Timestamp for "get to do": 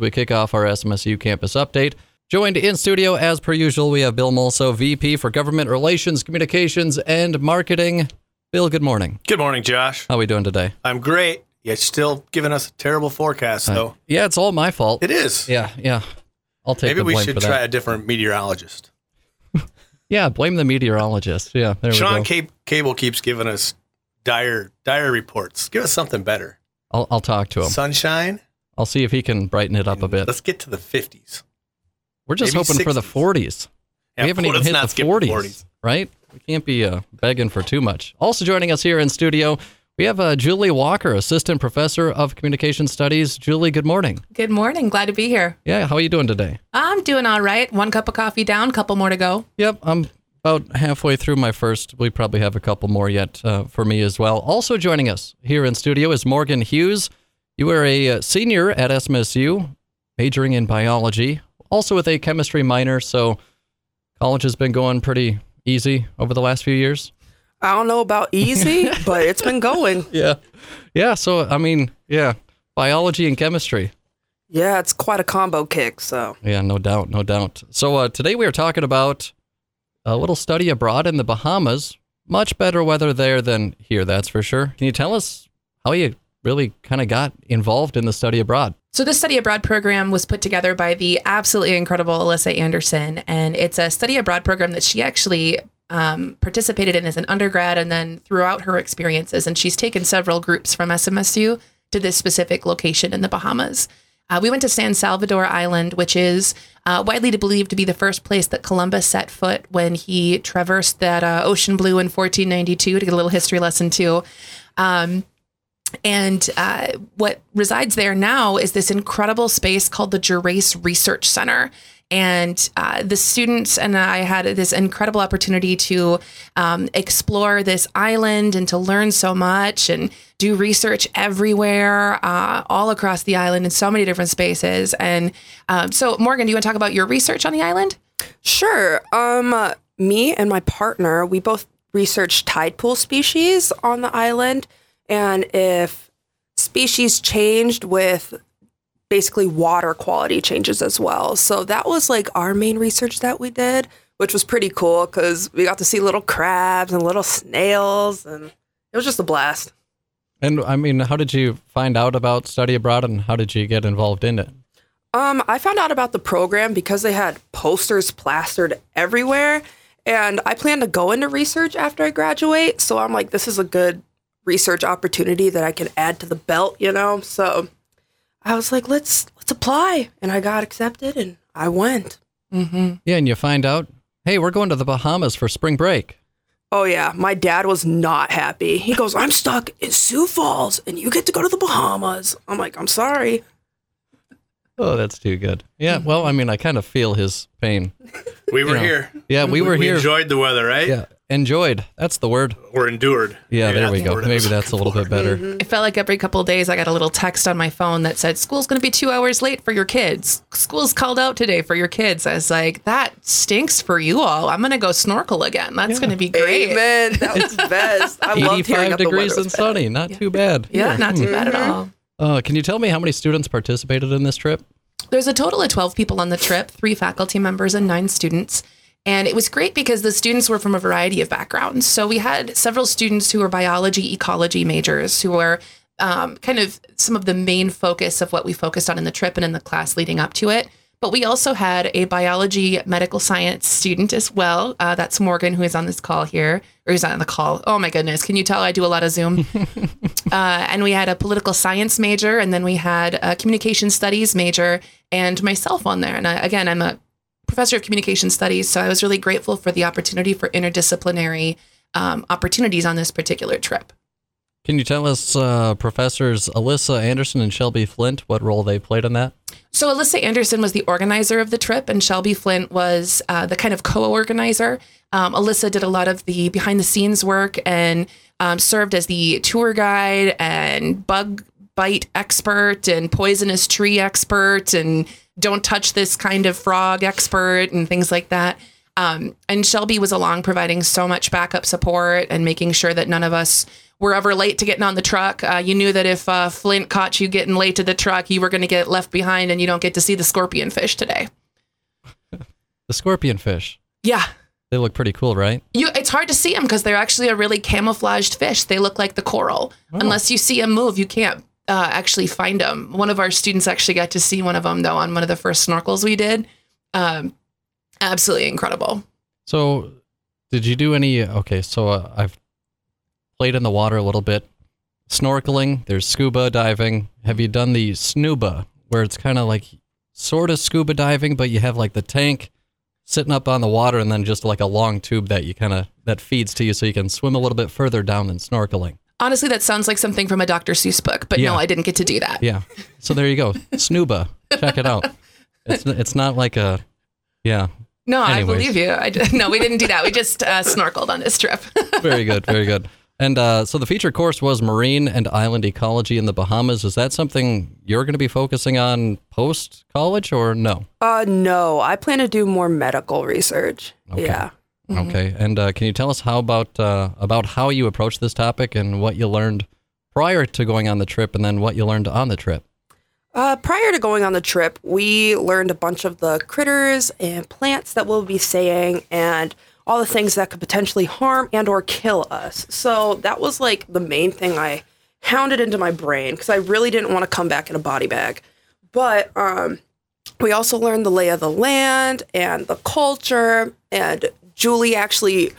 341.84-342.20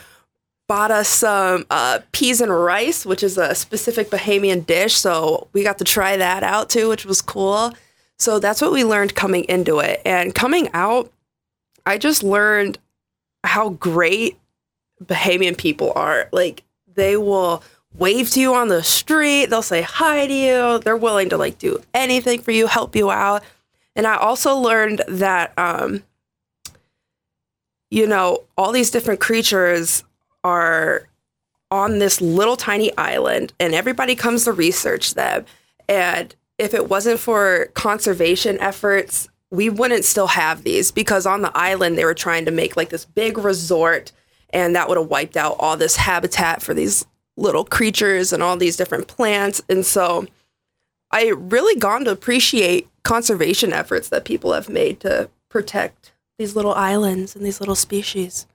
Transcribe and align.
bought 0.68 0.92
us 0.92 1.08
some 1.08 1.66
uh, 1.72 2.00
peas 2.12 2.42
and 2.42 2.54
rice, 2.54 3.06
which 3.06 3.24
is 3.24 3.38
a 3.38 3.56
specific 3.56 4.10
Bahamian 4.12 4.66
dish. 4.66 4.96
So 4.96 5.48
we 5.54 5.64
got 5.64 5.80
to 5.80 5.84
try 5.84 6.18
that 6.18 6.44
out 6.44 6.70
too, 6.70 6.90
which 6.90 7.06
was 7.06 7.22
cool. 7.22 7.74
So 8.20 8.38
that's 8.38 8.62
what 8.62 8.74
we 8.74 8.84
learned 8.84 9.16
coming 9.16 9.46
into 9.46 9.80
it. 9.80 10.02
And 10.06 10.36
coming 10.36 10.70
out, 10.74 11.12
I 11.86 11.98
just 11.98 12.22
learned 12.22 12.78
how 13.44 13.70
great 13.70 14.38
Bahamian 15.04 15.58
people 15.58 15.94
are. 15.96 16.28
Like 16.34 16.64
they 16.94 17.16
will 17.16 17.64
wave 17.96 18.30
to 18.32 18.42
you 18.42 18.54
on 18.54 18.68
the 18.68 18.84
street, 18.84 19.46
they'll 19.48 19.62
say 19.62 19.82
hi 19.82 20.28
to 20.28 20.34
you, 20.34 20.80
they're 20.80 20.98
willing 20.98 21.30
to 21.30 21.38
like 21.38 21.58
do 21.58 21.82
anything 21.94 22.42
for 22.42 22.52
you, 22.52 22.68
help 22.68 22.96
you 22.96 23.10
out. 23.10 23.44
And 23.96 24.06
I 24.06 24.18
also 24.18 24.56
learned 24.56 25.02
that 25.08 25.58
um 25.58 26.04
you 27.92 28.06
know, 28.08 28.44
all 28.58 28.72
these 28.72 28.92
different 28.92 29.20
creatures 29.20 30.04
are 30.44 31.08
on 31.72 32.00
this 32.00 32.22
little 32.22 32.58
tiny 32.58 32.96
island 32.98 33.54
and 33.60 33.74
everybody 33.74 34.16
comes 34.16 34.46
to 34.46 34.52
research 34.52 35.14
them. 35.14 35.46
And 35.88 36.36
if 36.58 36.74
it 36.74 36.90
wasn't 36.90 37.20
for 37.20 37.70
conservation 37.74 38.60
efforts, 38.60 39.30
we 39.52 39.70
wouldn't 39.70 40.06
still 40.06 40.28
have 40.28 40.64
these 40.64 40.92
because 40.92 41.26
on 41.26 41.42
the 41.42 41.56
island 41.56 41.98
they 41.98 42.06
were 42.06 42.14
trying 42.14 42.46
to 42.46 42.52
make 42.52 42.76
like 42.78 42.90
this 42.90 43.06
big 43.06 43.38
resort 43.38 44.12
and 44.52 44.76
that 44.76 44.88
would 44.88 44.98
have 44.98 45.08
wiped 45.08 45.38
out 45.38 45.56
all 45.60 45.78
this 45.78 45.96
habitat 45.96 46.62
for 46.62 46.74
these 46.74 47.06
little 47.38 47.64
creatures 47.64 48.34
and 48.34 48.44
all 48.44 48.58
these 48.58 48.78
different 48.78 49.08
plants. 49.08 49.62
And 49.70 49.86
so 49.86 50.28
I 51.12 51.30
really 51.30 51.80
gone 51.80 52.06
to 52.06 52.12
appreciate 52.12 52.88
conservation 53.04 53.74
efforts 53.74 54.10
that 54.10 54.26
people 54.26 54.54
have 54.54 54.70
made 54.70 55.00
to 55.02 55.30
protect 55.50 56.12
these 56.40 56.56
little 56.56 56.74
islands 56.74 57.36
and 57.36 57.46
these 57.46 57.60
little 57.60 57.76
species. 57.76 58.48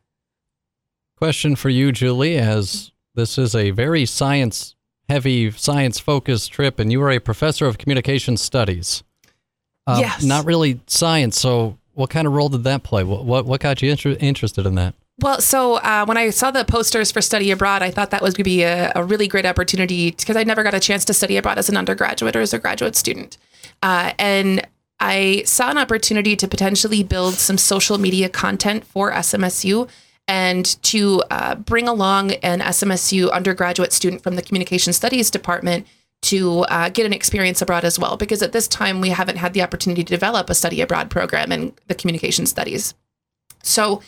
Question 1.17 1.55
for 1.55 1.69
you, 1.69 1.93
Julie, 1.93 2.37
as 2.37 2.91
this 3.15 3.39
is 3.39 3.55
a 3.55 3.71
very 3.71 4.05
science 4.07 4.75
heavy, 5.09 5.51
science 5.53 6.01
focused 6.01 6.51
trip, 6.51 6.81
and 6.81 6.91
you 6.91 7.01
are 7.03 7.11
a 7.11 7.21
professor 7.21 7.67
of 7.67 7.79
communication 7.79 8.37
studies. 8.37 9.05
Uh, 9.87 9.99
Yes. 10.01 10.25
Not 10.25 10.47
really 10.47 10.81
science. 10.87 11.39
So, 11.39 11.79
what 11.93 12.11
kind 12.11 12.27
of 12.27 12.33
role 12.33 12.49
did 12.49 12.65
that 12.65 12.83
play? 12.83 13.05
What 13.05 13.25
what, 13.25 13.45
what 13.45 13.61
got 13.61 13.83
you 13.83 13.91
inter- 13.91 14.17
interested 14.19 14.67
in 14.67 14.75
that? 14.77 14.95
Well, 15.21 15.41
so 15.41 15.75
uh, 15.75 16.05
when 16.07 16.17
I 16.17 16.31
saw 16.31 16.51
the 16.51 16.65
posters 16.65 17.13
for 17.13 17.21
study 17.21 17.53
abroad, 17.53 17.83
I 17.83 17.93
thought 17.93 18.11
that 18.11 18.21
was 18.21 18.35
going 18.35 18.43
to 18.43 18.51
be 18.51 18.63
a, 18.63 18.91
a 18.97 19.05
really 19.05 19.29
great 19.29 19.47
opportunity 19.47 20.11
because 20.11 20.37
I 20.37 20.43
never 20.43 20.65
got 20.65 20.75
a 20.75 20.81
chance 20.81 21.05
to 21.05 21.15
study 21.15 21.37
abroad 21.37 21.57
as 21.59 21.69
an 21.69 21.77
undergraduate 21.77 22.35
or 22.35 22.41
as 22.41 22.53
a 22.53 22.59
graduate 22.59 22.97
student. 22.97 23.37
Uh, 23.81 24.13
and 24.19 24.67
I 25.01 25.43
saw 25.45 25.71
an 25.71 25.79
opportunity 25.79 26.37
to 26.37 26.49
potentially 26.49 27.03
build 27.03 27.35
some 27.35 27.59
social 27.59 27.99
media 27.99 28.29
content 28.29 28.87
for 28.87 29.13
SMSU 29.13 29.89
and 30.27 30.83
to 30.83 31.23
uh, 31.31 31.55
bring 31.57 31.87
along 31.87 32.33
an 32.33 32.61
SMSU 32.61 33.31
undergraduate 33.31 33.93
student 33.93 34.23
from 34.23 34.37
the 34.37 34.43
communication 34.43 34.93
studies 34.93 35.31
department 35.31 35.87
to 36.23 36.61
uh, 36.63 36.89
get 36.89 37.05
an 37.05 37.13
experience 37.13 37.61
abroad 37.61 37.85
as 37.85 37.99
well. 37.99 38.17
Because 38.17 38.43
at 38.43 38.53
this 38.53 38.67
time, 38.67 39.01
we 39.01 39.11
haven't 39.11 39.37
had 39.37 39.53
the 39.53 39.63
opportunity 39.63 40.03
to 40.03 40.11
develop 40.11 40.49
a 40.49 40.55
study 40.55 40.81
abroad 40.81 41.11
program 41.11 41.53
in 41.53 41.75
the 41.89 41.95
communication 41.95 42.47
studies. 42.47 42.95
So, 43.63 44.01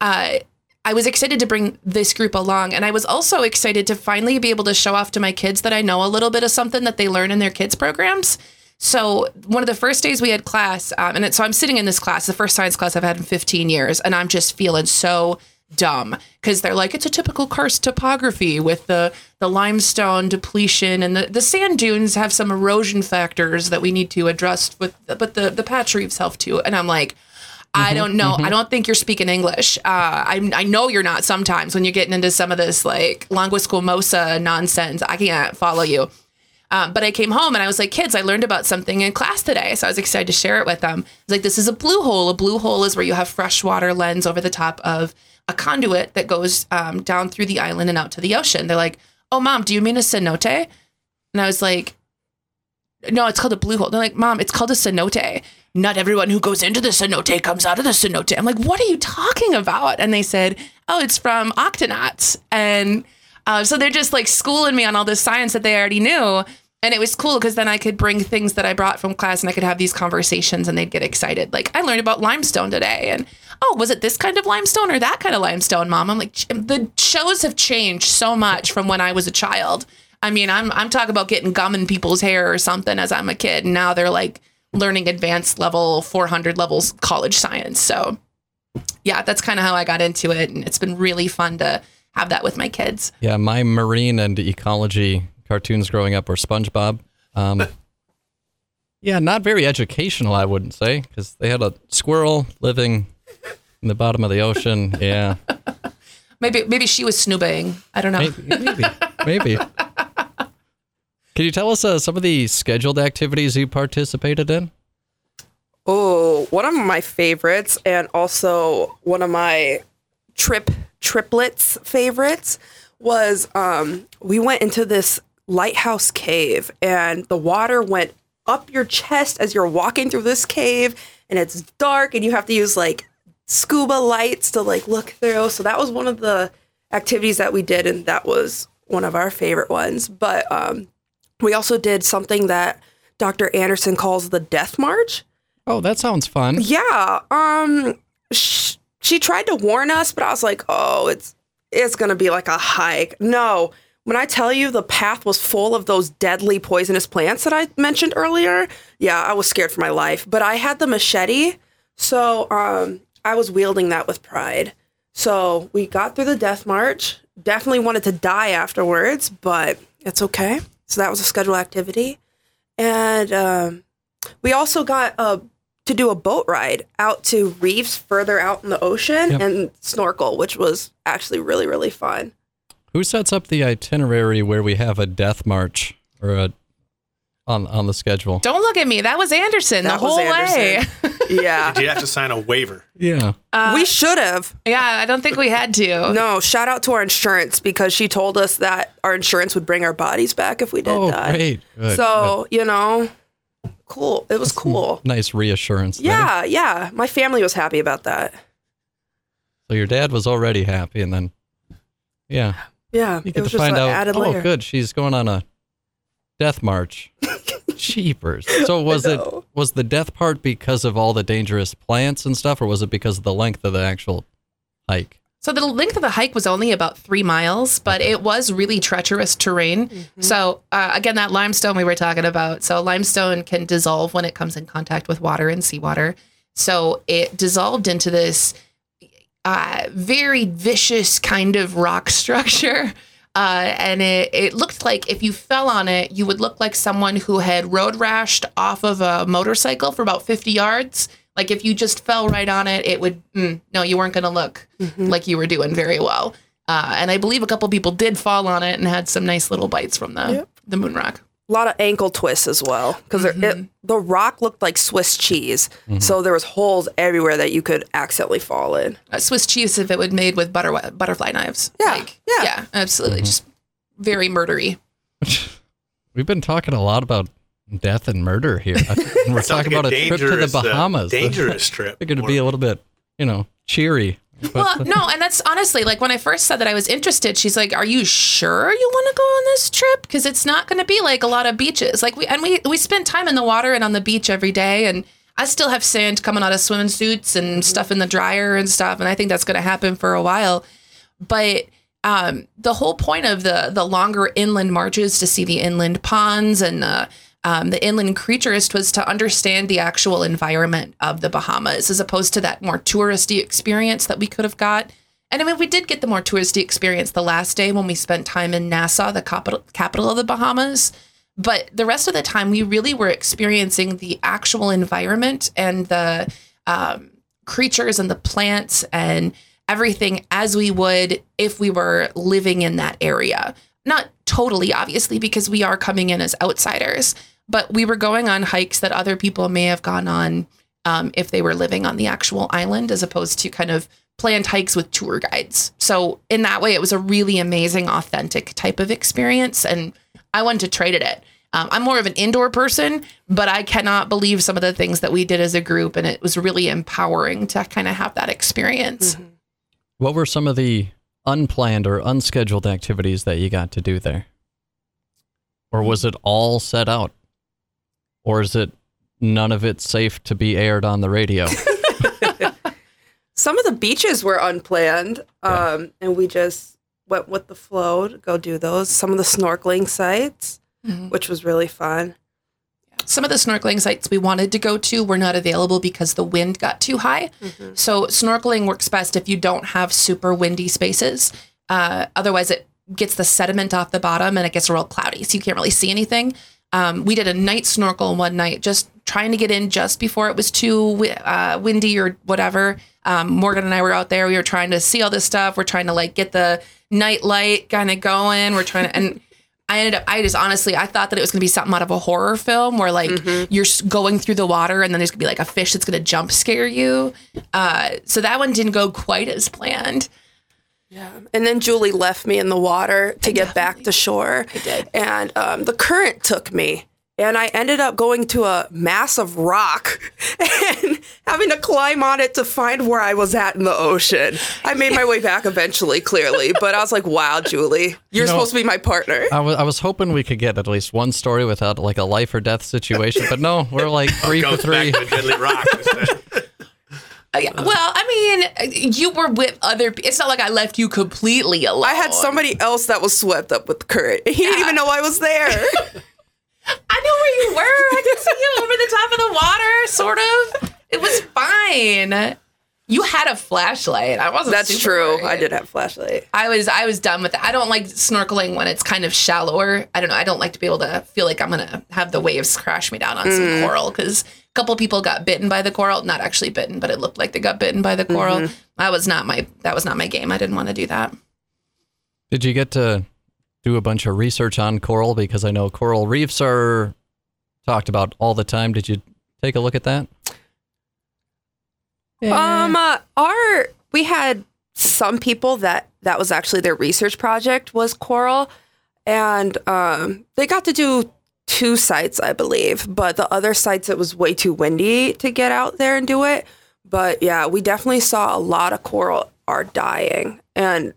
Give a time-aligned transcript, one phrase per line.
[0.00, 0.38] uh,
[0.86, 2.74] I was excited to bring this group along.
[2.74, 5.62] And I was also excited to finally be able to show off to my kids
[5.62, 8.36] that I know a little bit of something that they learn in their kids' programs.
[8.84, 11.78] So, one of the first days we had class, um, and it, so I'm sitting
[11.78, 14.58] in this class, the first science class I've had in 15 years, and I'm just
[14.58, 15.38] feeling so
[15.74, 21.16] dumb because they're like it's a typical karst topography with the the limestone depletion and
[21.16, 25.34] the, the sand dunes have some erosion factors that we need to address with but
[25.34, 27.16] the the patch reefs help too and i'm like
[27.76, 28.36] I don't know.
[28.38, 29.78] I don't think you're speaking English.
[29.78, 33.26] Uh, I, I know you're not sometimes when you're getting into some of this like
[33.28, 35.02] squamosa nonsense.
[35.02, 36.08] I can't follow you.
[36.74, 39.12] Um, but I came home and I was like, kids, I learned about something in
[39.12, 39.76] class today.
[39.76, 41.04] So I was excited to share it with them.
[41.22, 42.28] It's like, this is a blue hole.
[42.28, 45.14] A blue hole is where you have freshwater lens over the top of
[45.46, 48.66] a conduit that goes um, down through the island and out to the ocean.
[48.66, 48.98] They're like,
[49.30, 50.66] oh, mom, do you mean a cenote?
[51.32, 51.94] And I was like,
[53.08, 53.90] no, it's called a blue hole.
[53.90, 55.42] They're like, Mom, it's called a cenote.
[55.76, 58.36] Not everyone who goes into the cenote comes out of the cenote.
[58.36, 60.00] I'm like, what are you talking about?
[60.00, 60.56] And they said,
[60.88, 62.36] Oh, it's from Octonauts.
[62.50, 63.04] And
[63.46, 66.44] uh, so they're just like schooling me on all this science that they already knew.
[66.84, 69.42] And it was cool because then I could bring things that I brought from class
[69.42, 71.50] and I could have these conversations and they'd get excited.
[71.50, 73.08] Like, I learned about limestone today.
[73.08, 73.24] And
[73.62, 76.10] oh, was it this kind of limestone or that kind of limestone, mom?
[76.10, 79.86] I'm like, the shows have changed so much from when I was a child.
[80.22, 83.30] I mean, I'm I'm talking about getting gum in people's hair or something as I'm
[83.30, 83.64] a kid.
[83.64, 84.42] And now they're like
[84.74, 87.80] learning advanced level 400 levels college science.
[87.80, 88.18] So
[89.04, 91.80] yeah, that's kind of how I got into it, and it's been really fun to
[92.12, 93.10] have that with my kids.
[93.20, 97.00] Yeah, my marine and ecology cartoons growing up were SpongeBob.
[97.34, 97.62] Um,
[99.00, 103.06] yeah, not very educational, I wouldn't say, because they had a squirrel living
[103.82, 104.94] in the bottom of the ocean.
[105.00, 105.36] Yeah,
[106.40, 107.76] Maybe maybe she was snooping.
[107.94, 108.18] I don't know.
[108.18, 108.84] maybe, maybe.
[109.24, 109.56] maybe.
[111.34, 114.70] Can you tell us uh, some of the scheduled activities you participated in?
[115.86, 119.80] Oh, one of my favorites, and also one of my
[120.34, 120.70] trip
[121.00, 122.58] triplets favorites
[122.98, 128.14] was um, we went into this lighthouse cave, and the water went
[128.46, 130.94] up your chest as you're walking through this cave,
[131.28, 133.08] and it's dark, and you have to use like
[133.46, 135.50] scuba lights to like look through.
[135.50, 136.50] So that was one of the
[136.92, 140.08] activities that we did, and that was one of our favorite ones.
[140.08, 140.88] But um,
[141.40, 142.80] we also did something that
[143.18, 143.54] Dr.
[143.54, 145.24] Anderson calls the Death March.
[145.66, 146.58] Oh, that sounds fun.
[146.60, 147.20] Yeah.
[147.30, 147.98] Um
[148.32, 151.34] sh- she tried to warn us, but I was like, "Oh, it's
[151.70, 153.72] it's going to be like a hike." No.
[154.04, 157.68] When I tell you the path was full of those deadly poisonous plants that I
[157.80, 158.68] mentioned earlier,
[158.98, 161.56] yeah, I was scared for my life, but I had the machete,
[161.96, 164.74] so um I was wielding that with pride.
[165.16, 167.18] So, we got through the death march.
[167.40, 170.60] Definitely wanted to die afterwards, but it's okay.
[170.86, 172.18] So that was a scheduled activity.
[172.76, 173.84] And um
[174.42, 175.40] we also got a
[175.86, 179.40] to do a boat ride out to reefs further out in the ocean Yep.
[179.40, 182.32] and snorkel, which was actually really really fun.
[182.94, 186.52] Who sets up the itinerary where we have a death march or a
[187.46, 188.38] on on the schedule?
[188.38, 189.00] Don't look at me.
[189.02, 190.76] That was Anderson That the was whole way.
[190.76, 191.10] Anderson.
[191.30, 192.84] Yeah, Did you have to sign a waiver?
[192.98, 193.32] Yeah.
[193.50, 194.54] Uh, we should have.
[194.66, 196.12] yeah, I don't think we had to.
[196.12, 199.84] No, shout out to our insurance because she told us that our insurance would bring
[199.86, 201.30] our bodies back if we did Oh, die.
[201.34, 201.60] great.
[201.78, 203.08] Good, So you know,
[203.86, 204.26] cool.
[204.28, 205.00] It was cool.
[205.04, 205.96] nice reassurance.
[205.96, 206.08] there.
[206.12, 206.90] Yeah, yeah.
[206.92, 208.34] My family was happy about that.
[209.70, 211.32] So your dad was already happy, and then,
[212.28, 212.52] yeah,
[212.94, 213.88] Yeah, you it get was to just find out.
[213.90, 214.40] added Oh, layer.
[214.40, 214.62] good.
[214.62, 215.44] She's going on a
[216.40, 217.12] death march.
[217.76, 218.46] Cheapers.
[218.66, 219.20] So was it
[219.54, 222.90] was the death part because of all the dangerous plants and stuff, or was it
[222.90, 224.24] because of the length of the actual
[224.88, 225.20] hike?
[225.40, 228.80] So the length of the hike was only about three miles, but it was really
[228.80, 229.90] treacherous terrain.
[230.20, 232.62] So uh, again, that limestone we were talking about.
[232.62, 236.14] So limestone can dissolve when it comes in contact with water and seawater.
[236.56, 238.54] So it dissolved into this
[239.44, 242.92] uh, very vicious kind of rock structure.
[243.36, 246.74] Uh, and it, it looked like if you fell on it, you would look like
[246.74, 251.08] someone who had road rashed off of a motorcycle for about 50 yards.
[251.36, 254.22] Like if you just fell right on it, it would, mm, no, you weren't going
[254.22, 256.32] to look like you were doing very well.
[256.68, 259.50] Uh, and I believe a couple people did fall on it and had some nice
[259.50, 260.48] little bites from the, Yep.
[260.68, 261.20] the moon rock.
[261.48, 263.64] A lot of ankle twists as well because Mm-hmm.
[263.82, 268.38] the rock looked like Swiss cheese, so there was holes everywhere that you could accidentally
[268.38, 268.96] fall in.
[269.12, 271.70] Uh, Swiss cheese if it was made with butter, butterfly knives.
[271.80, 272.44] Yeah, Like, yeah.
[272.44, 273.20] Yeah, absolutely.
[273.20, 273.44] Just
[273.98, 274.78] very murdery.
[276.14, 277.28] We've been talking a lot about
[277.78, 278.76] death and murder here.
[279.28, 281.10] We're talking like about a, trip to the dangerous, uh, Bahamas.
[281.10, 281.98] dangerous trip.
[281.98, 282.82] Figured it'd be a little bit,
[283.18, 284.18] you know, cheery.
[284.54, 287.38] Well, no, and that's honestly like when I first said that I was interested.
[287.38, 290.02] She's like, "Are you sure you want to go on this trip?
[290.02, 292.02] Because it's not going to be like a lot of beaches.
[292.02, 294.52] Like we and we we spend time in the water and on the beach every
[294.52, 295.04] day, and
[295.36, 298.68] I still have sand coming out of swimming suits and stuff in the dryer and
[298.68, 300.64] stuff, and I think that's going to happen for a while.
[301.20, 301.66] But
[302.04, 306.60] um, the whole point of the the longer inland marches to see the inland ponds
[306.60, 307.08] and the
[307.44, 312.32] um, the inland creatures was to understand the actual environment of the Bahamas as opposed
[312.34, 314.90] to that more touristy experience that we could have got.
[315.30, 317.94] And I mean, we did get the more touristy experience the last day when we
[317.94, 320.92] spent time in Nassau, the capital capital of the Bahamas.
[321.36, 326.32] But the rest of the time, we really were experiencing the actual environment and the
[326.66, 327.10] um,
[327.44, 329.34] creatures and the plants and
[329.68, 333.54] everything as we would if we were living in that area.
[333.84, 337.14] Not totally, obviously, because we are coming in as outsiders,
[337.48, 340.46] but we were going on hikes that other people may have gone on
[340.84, 344.46] um, if they were living on the actual island, as opposed to kind of planned
[344.46, 345.72] hikes with tour guides.
[345.78, 349.64] So, in that way, it was a really amazing, authentic type of experience.
[349.64, 349.92] And
[350.32, 351.22] I wanted to trade it.
[351.52, 355.00] Um, I'm more of an indoor person, but I cannot believe some of the things
[355.00, 355.96] that we did as a group.
[355.96, 359.16] And it was really empowering to kind of have that experience.
[359.98, 360.88] What were some of the
[361.24, 364.26] unplanned or unscheduled activities that you got to do there?
[365.70, 367.12] Or was it all set out?
[368.24, 368.72] Or is it
[369.20, 371.46] none of it safe to be aired on the radio?
[373.36, 376.78] Some of the beaches were unplanned, um, and we just
[377.08, 378.88] went with the flow to go do those.
[378.88, 381.10] Some of the snorkeling sites, Mhm.
[381.10, 382.14] which was really fun.
[383.06, 386.24] some of the snorkeling sites we wanted to go to were not available because the
[386.24, 387.28] wind got too high.
[387.74, 391.30] So snorkeling works best if you don't have super windy spaces.
[391.68, 395.34] Uh, otherwise, it gets the sediment off the bottom and it gets real cloudy, so
[395.34, 396.32] you can't really see anything.
[396.74, 400.28] Um, we did a night snorkel one night, just trying to get in just before
[400.28, 402.78] it was too uh, windy or whatever.
[403.04, 404.26] Um, Morgan and I were out there.
[404.26, 405.56] We were trying to see all this stuff.
[405.56, 408.54] We're trying to like get the night light kind of going.
[408.54, 409.20] We're trying to, and
[409.68, 411.72] I ended up, I just honestly, I thought that it was going to be something
[411.72, 413.10] out of a horror film where like
[413.50, 415.84] you're going through the water and then there's going to be like a fish that's
[415.84, 417.14] going to jump scare you.
[417.52, 420.08] Uh, so that one didn't go quite as planned.
[420.90, 424.46] And then Julie left me in the water to get back to shore.
[424.54, 424.90] I did.
[424.94, 426.84] And um, the current took me.
[427.16, 430.00] And I ended up going to a massive rock
[430.40, 430.98] and
[431.28, 434.34] having to climb on it to find where I was at in the ocean.
[434.64, 438.32] I made my way back eventually, clearly, but I was like, wow, Julie, you're know-
[438.32, 439.26] supposed to be my partner.
[439.30, 442.04] I was, I was hoping we could get at least one story without like a
[442.04, 444.90] life or death situation, but no, we're like three for Goes three.
[444.90, 445.66] back to a deadly rock.
[447.34, 447.56] instead.
[447.58, 448.04] Uh, yeah, well, I
[448.62, 449.90] mean, you were with other.
[449.92, 451.84] pe- It's not like I left you completely alone.
[451.84, 454.22] I had somebody else that was swept up with the current.
[454.26, 455.48] He didn't even know I was there.
[456.66, 457.98] I know where you were.
[457.98, 460.74] I could see you over the top of the water, sort of.
[460.90, 462.36] It was fine.
[462.86, 464.18] You had a flashlight.
[464.18, 464.54] I wasn't.
[464.54, 465.16] That's super true.
[465.16, 465.24] worried.
[465.24, 466.28] I did have flashlight.
[466.34, 466.68] I was.
[466.68, 467.42] I was done with it.
[467.42, 469.86] I don't like snorkeling when it's kind of shallower.
[469.94, 470.16] I don't know.
[470.16, 472.92] I don't like to be able to feel like I'm gonna have the waves crash
[472.92, 473.62] me down on some mm.
[473.62, 476.02] coral because a couple people got bitten by the coral.
[476.04, 478.36] Not actually bitten, but it looked like they got bitten by the coral.
[478.36, 478.52] Mm-hmm.
[478.76, 479.46] That was not my.
[479.62, 480.30] That was not my game.
[480.30, 481.16] I didn't want to do that.
[482.30, 483.04] Did you get to
[483.62, 485.14] do a bunch of research on coral?
[485.14, 486.94] Because I know coral reefs are
[487.64, 488.74] talked about all the time.
[488.74, 489.00] Did you
[489.42, 490.06] take a look at that?
[492.22, 494.44] Um, uh, our we had
[494.74, 498.50] some people that that was actually their research project was coral,
[499.06, 501.10] and um, they got to do
[501.46, 502.86] two sites, I believe.
[502.88, 506.24] But the other sites, it was way too windy to get out there and do
[506.24, 506.46] it.
[506.84, 510.94] But yeah, we definitely saw a lot of coral are dying, and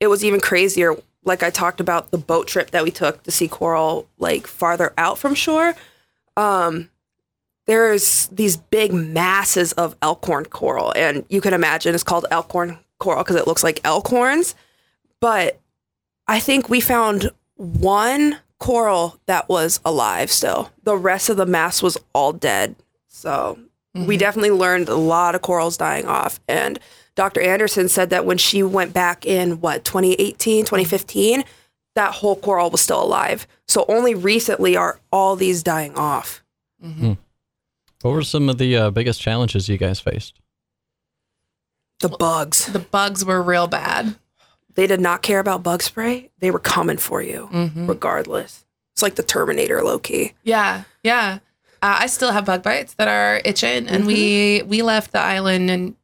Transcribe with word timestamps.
it 0.00 0.06
was 0.08 0.24
even 0.24 0.40
crazier. 0.40 0.96
Like 1.24 1.42
I 1.42 1.50
talked 1.50 1.80
about 1.80 2.10
the 2.10 2.18
boat 2.18 2.48
trip 2.48 2.72
that 2.72 2.82
we 2.82 2.90
took 2.90 3.22
to 3.22 3.30
see 3.30 3.46
coral 3.46 4.08
like 4.18 4.46
farther 4.46 4.92
out 4.98 5.18
from 5.18 5.34
shore. 5.34 5.74
Um, 6.36 6.88
there's 7.66 8.26
these 8.28 8.56
big 8.56 8.92
masses 8.92 9.72
of 9.72 9.96
elkhorn 10.02 10.46
coral, 10.46 10.92
and 10.96 11.24
you 11.28 11.40
can 11.40 11.54
imagine 11.54 11.94
it's 11.94 12.04
called 12.04 12.26
elkhorn 12.30 12.78
coral 12.98 13.22
because 13.22 13.36
it 13.36 13.46
looks 13.46 13.62
like 13.64 13.80
elk 13.84 14.08
horns. 14.08 14.54
But 15.20 15.60
I 16.26 16.40
think 16.40 16.68
we 16.68 16.80
found 16.80 17.30
one 17.56 18.38
coral 18.58 19.18
that 19.26 19.48
was 19.48 19.80
alive 19.84 20.30
still. 20.30 20.70
The 20.82 20.96
rest 20.96 21.28
of 21.28 21.36
the 21.36 21.46
mass 21.46 21.82
was 21.82 21.98
all 22.12 22.32
dead. 22.32 22.76
So 23.08 23.58
we 23.94 24.00
mm-hmm. 24.00 24.18
definitely 24.18 24.50
learned 24.52 24.88
a 24.88 24.96
lot 24.96 25.34
of 25.34 25.42
corals 25.42 25.76
dying 25.76 26.06
off. 26.06 26.40
And 26.48 26.78
Dr. 27.14 27.40
Anderson 27.40 27.88
said 27.88 28.10
that 28.10 28.24
when 28.24 28.38
she 28.38 28.62
went 28.62 28.92
back 28.92 29.26
in 29.26 29.60
what 29.60 29.84
2018, 29.84 30.64
2015, 30.64 31.44
that 31.94 32.12
whole 32.14 32.36
coral 32.36 32.70
was 32.70 32.80
still 32.80 33.02
alive. 33.02 33.46
So 33.68 33.84
only 33.88 34.14
recently 34.14 34.76
are 34.76 34.98
all 35.12 35.36
these 35.36 35.62
dying 35.62 35.94
off. 35.94 36.42
Mm-hmm. 36.82 37.06
Hmm. 37.06 37.12
What 38.02 38.12
were 38.12 38.22
some 38.22 38.48
of 38.48 38.58
the 38.58 38.76
uh, 38.76 38.90
biggest 38.90 39.20
challenges 39.20 39.68
you 39.68 39.78
guys 39.78 40.00
faced? 40.00 40.40
The 42.00 42.08
bugs. 42.08 42.66
The 42.66 42.80
bugs 42.80 43.24
were 43.24 43.40
real 43.42 43.68
bad. 43.68 44.16
They 44.74 44.86
did 44.86 45.00
not 45.00 45.22
care 45.22 45.38
about 45.38 45.62
bug 45.62 45.82
spray. 45.82 46.30
They 46.40 46.50
were 46.50 46.58
coming 46.58 46.96
for 46.96 47.22
you, 47.22 47.48
regardless. 47.76 48.64
It's 48.92 49.02
like 49.02 49.14
the 49.14 49.22
Terminator, 49.22 49.82
low 49.82 49.98
key. 49.98 50.32
Yeah, 50.42 50.84
yeah. 51.04 51.38
Uh, 51.80 51.96
I 52.00 52.06
still 52.06 52.32
have 52.32 52.44
bug 52.44 52.62
bites 52.62 52.94
that 52.94 53.08
are 53.08 53.40
itching, 53.44 53.88
and 53.88 54.06
we 54.06 54.62
we 54.66 54.82
left 54.82 55.12
the 55.12 55.20
island 55.20 55.70
in 55.70 55.96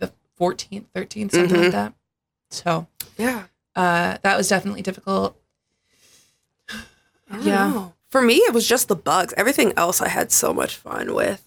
the 0.00 0.10
14th, 0.40 0.84
13th, 0.94 1.32
something 1.32 1.60
like 1.62 1.72
that. 1.72 1.94
So 2.50 2.86
Yeah. 3.16 3.44
uh, 3.76 4.18
that 4.22 4.36
was 4.36 4.48
definitely 4.48 4.82
difficult. 4.82 5.36
I 6.68 6.82
don't 7.30 7.46
Yeah. 7.46 7.68
know. 7.68 7.94
For 8.10 8.22
me, 8.22 8.36
it 8.36 8.54
was 8.54 8.66
just 8.66 8.88
the 8.88 8.96
bugs. 8.96 9.34
Everything 9.36 9.72
else 9.76 10.00
I 10.00 10.08
had 10.08 10.32
so 10.32 10.52
much 10.54 10.76
fun 10.76 11.14
with. 11.14 11.46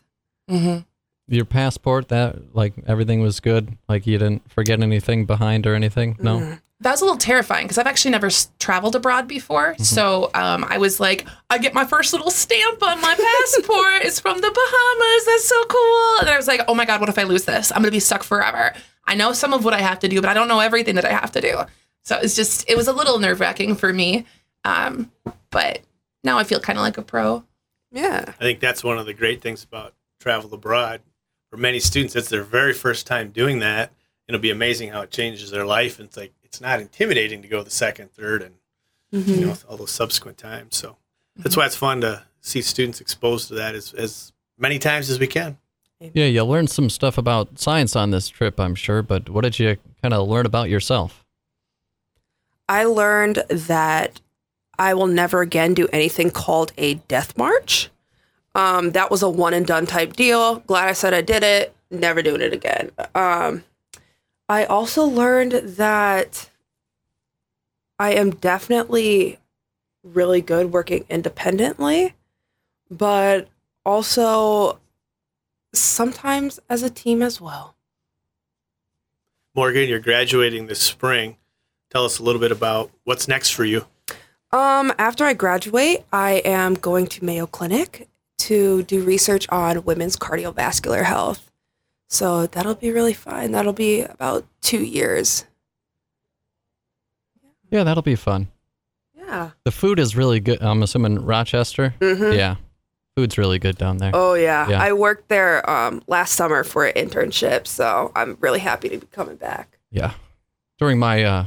Mm-hmm. 0.50 0.80
Your 1.28 1.45
passport, 1.45 2.10
that 2.10 2.56
like 2.56 2.74
everything 2.86 3.21
was 3.21 3.39
good. 3.39 3.78
Like 3.88 4.06
you 4.06 4.17
didn't 4.17 4.50
forget 4.52 4.82
anything 4.82 5.26
behind 5.26 5.65
or 5.65 5.76
anything. 5.76 6.17
No. 6.19 6.58
That 6.82 6.91
was 6.91 7.02
a 7.02 7.06
little 7.06 7.17
terrifying 7.19 7.65
because 7.67 7.78
I've 7.78 7.86
actually 7.86 8.12
never 8.12 8.26
s- 8.26 8.50
traveled 8.60 8.95
abroad 8.95 9.28
before. 9.28 9.76
So 9.78 10.32
um, 10.34 10.65
I 10.67 10.80
was 10.80 11.00
like, 11.00 11.28
I 11.50 11.60
get 11.60 11.76
my 11.76 11.86
first 11.86 12.12
little 12.12 12.32
stamp 12.32 12.82
on 12.82 13.00
my 13.00 13.13
passport. 13.15 14.02
it's 14.04 14.19
from 14.19 14.38
the 14.41 14.50
Bahamas. 14.50 15.26
That's 15.26 15.47
so 15.47 15.63
cool. 15.65 16.19
And 16.21 16.30
I 16.30 16.38
was 16.38 16.47
like, 16.47 16.62
oh 16.67 16.74
my 16.74 16.86
God, 16.86 17.00
what 17.00 17.08
if 17.08 17.19
I 17.19 17.24
lose 17.24 17.45
this? 17.45 17.71
I'm 17.71 17.78
going 17.84 17.91
to 17.91 17.95
be 17.95 18.00
stuck 18.00 18.24
forever. 18.24 18.74
I 19.06 19.13
know 19.13 19.32
some 19.32 19.54
of 19.54 19.63
what 19.63 19.76
I 19.76 19.80
have 19.80 20.00
to 20.00 20.08
do, 20.08 20.21
but 20.21 20.30
I 20.30 20.34
don't 20.34 20.47
know 20.47 20.60
everything 20.60 20.95
that 20.95 21.06
I 21.06 21.12
have 21.12 21.32
to 21.34 21.41
do. 21.41 21.60
So 22.04 22.17
it's 22.17 22.36
just, 22.36 22.67
it 22.67 22.76
was 22.76 22.88
a 22.88 22.93
little 22.93 23.19
nerve 23.19 23.39
wracking 23.39 23.76
for 23.76 23.93
me. 23.93 24.26
Um, 24.65 25.12
but 25.52 25.82
now 26.23 26.38
I 26.38 26.43
feel 26.43 26.60
kind 26.60 26.77
of 26.77 26.84
like 26.84 26.97
a 26.97 27.01
pro. 27.01 27.43
Yeah. 27.91 28.25
I 28.27 28.43
think 28.43 28.60
that's 28.60 28.84
one 28.84 28.97
of 28.97 29.05
the 29.05 29.13
great 29.13 29.41
things 29.41 29.63
about 29.63 29.93
travel 30.19 30.53
abroad. 30.53 31.01
For 31.49 31.57
many 31.57 31.79
students, 31.79 32.15
it's 32.15 32.29
their 32.29 32.43
very 32.43 32.73
first 32.73 33.05
time 33.05 33.31
doing 33.31 33.60
that. 33.60 33.91
It'll 34.27 34.39
be 34.39 34.51
amazing 34.51 34.89
how 34.89 35.01
it 35.01 35.12
changes 35.12 35.51
their 35.51 35.65
life. 35.65 35.99
And 35.99 36.07
it's 36.07 36.15
like 36.15 36.34
it's 36.43 36.62
not 36.62 36.79
intimidating 36.79 37.41
to 37.41 37.47
go 37.47 37.63
the 37.63 37.69
second, 37.69 38.12
third, 38.13 38.41
and 38.41 38.55
you 39.12 39.19
mm-hmm. 39.19 39.41
know 39.47 39.55
all 39.69 39.77
those 39.77 39.91
subsequent 39.91 40.38
times. 40.38 40.77
So 40.77 40.91
mm-hmm. 40.91 41.41
that's 41.43 41.57
why 41.57 41.65
it's 41.65 41.75
fun 41.75 42.01
to 42.01 42.23
see 42.39 42.62
students 42.62 43.01
exposed 43.01 43.49
to 43.49 43.55
that 43.55 43.75
as, 43.75 43.93
as 43.93 44.31
many 44.57 44.79
times 44.79 45.10
as 45.10 45.19
we 45.19 45.27
can. 45.27 45.57
Yeah, 45.99 46.25
you 46.25 46.43
learned 46.43 46.71
some 46.71 46.89
stuff 46.89 47.17
about 47.19 47.60
science 47.60 47.95
on 47.95 48.10
this 48.10 48.27
trip, 48.27 48.60
I'm 48.60 48.73
sure. 48.73 49.03
But 49.03 49.29
what 49.29 49.41
did 49.41 49.60
you 49.60 49.77
kind 50.01 50.13
of 50.13 50.27
learn 50.27 50.47
about 50.47 50.69
yourself? 50.69 51.23
I 52.67 52.86
learned 52.86 53.43
that 53.49 54.21
I 54.81 54.95
will 54.95 55.05
never 55.05 55.41
again 55.41 55.75
do 55.75 55.87
anything 55.93 56.31
called 56.31 56.71
a 56.75 56.95
death 56.95 57.37
march. 57.37 57.91
Um, 58.55 58.93
that 58.93 59.11
was 59.11 59.21
a 59.21 59.29
one 59.29 59.53
and 59.53 59.63
done 59.63 59.85
type 59.85 60.13
deal. 60.13 60.55
Glad 60.61 60.87
I 60.89 60.93
said 60.93 61.13
I 61.13 61.21
did 61.21 61.43
it. 61.43 61.75
Never 61.91 62.23
doing 62.23 62.41
it 62.41 62.51
again. 62.51 62.89
Um, 63.13 63.63
I 64.49 64.65
also 64.65 65.05
learned 65.05 65.51
that 65.51 66.49
I 67.99 68.13
am 68.13 68.31
definitely 68.31 69.37
really 70.01 70.41
good 70.41 70.73
working 70.73 71.05
independently, 71.09 72.15
but 72.89 73.49
also 73.85 74.79
sometimes 75.73 76.59
as 76.69 76.81
a 76.81 76.89
team 76.89 77.21
as 77.21 77.39
well. 77.39 77.75
Morgan, 79.53 79.87
you're 79.87 79.99
graduating 79.99 80.65
this 80.65 80.81
spring. 80.81 81.37
Tell 81.91 82.03
us 82.03 82.17
a 82.17 82.23
little 82.23 82.41
bit 82.41 82.51
about 82.51 82.89
what's 83.03 83.27
next 83.27 83.51
for 83.51 83.63
you. 83.63 83.85
Um, 84.53 84.93
after 84.97 85.23
I 85.23 85.33
graduate, 85.33 86.03
I 86.11 86.41
am 86.45 86.73
going 86.73 87.07
to 87.07 87.23
Mayo 87.23 87.47
Clinic 87.47 88.07
to 88.39 88.83
do 88.83 89.03
research 89.03 89.47
on 89.49 89.83
women's 89.85 90.17
cardiovascular 90.17 91.03
health. 91.03 91.51
So 92.09 92.47
that'll 92.47 92.75
be 92.75 92.91
really 92.91 93.13
fun. 93.13 93.51
That'll 93.51 93.71
be 93.71 94.01
about 94.01 94.45
two 94.61 94.83
years. 94.83 95.45
Yeah, 97.69 97.85
that'll 97.85 98.03
be 98.03 98.15
fun. 98.15 98.49
Yeah. 99.15 99.51
The 99.63 99.71
food 99.71 99.99
is 99.99 100.15
really 100.15 100.41
good. 100.41 100.61
I'm 100.61 100.83
assuming 100.83 101.23
Rochester. 101.23 101.93
Mm-hmm. 102.01 102.37
Yeah, 102.37 102.55
Food's 103.15 103.37
really 103.37 103.59
good 103.59 103.77
down 103.77 103.97
there. 103.97 104.11
Oh 104.13 104.35
yeah. 104.35 104.69
Yeah. 104.69 104.81
I 104.81 104.93
worked 104.93 105.27
there 105.27 105.69
um, 105.69 106.01
last 106.07 106.33
summer 106.33 106.63
for 106.63 106.85
an 106.85 106.93
internship, 106.93 107.67
so 107.67 108.11
I'm 108.15 108.37
really 108.39 108.59
happy 108.59 108.87
to 108.89 108.97
be 108.97 109.07
coming 109.07 109.35
back. 109.35 109.77
Yeah. 109.91 110.13
During 110.79 110.97
my 110.97 111.23
uh, 111.23 111.45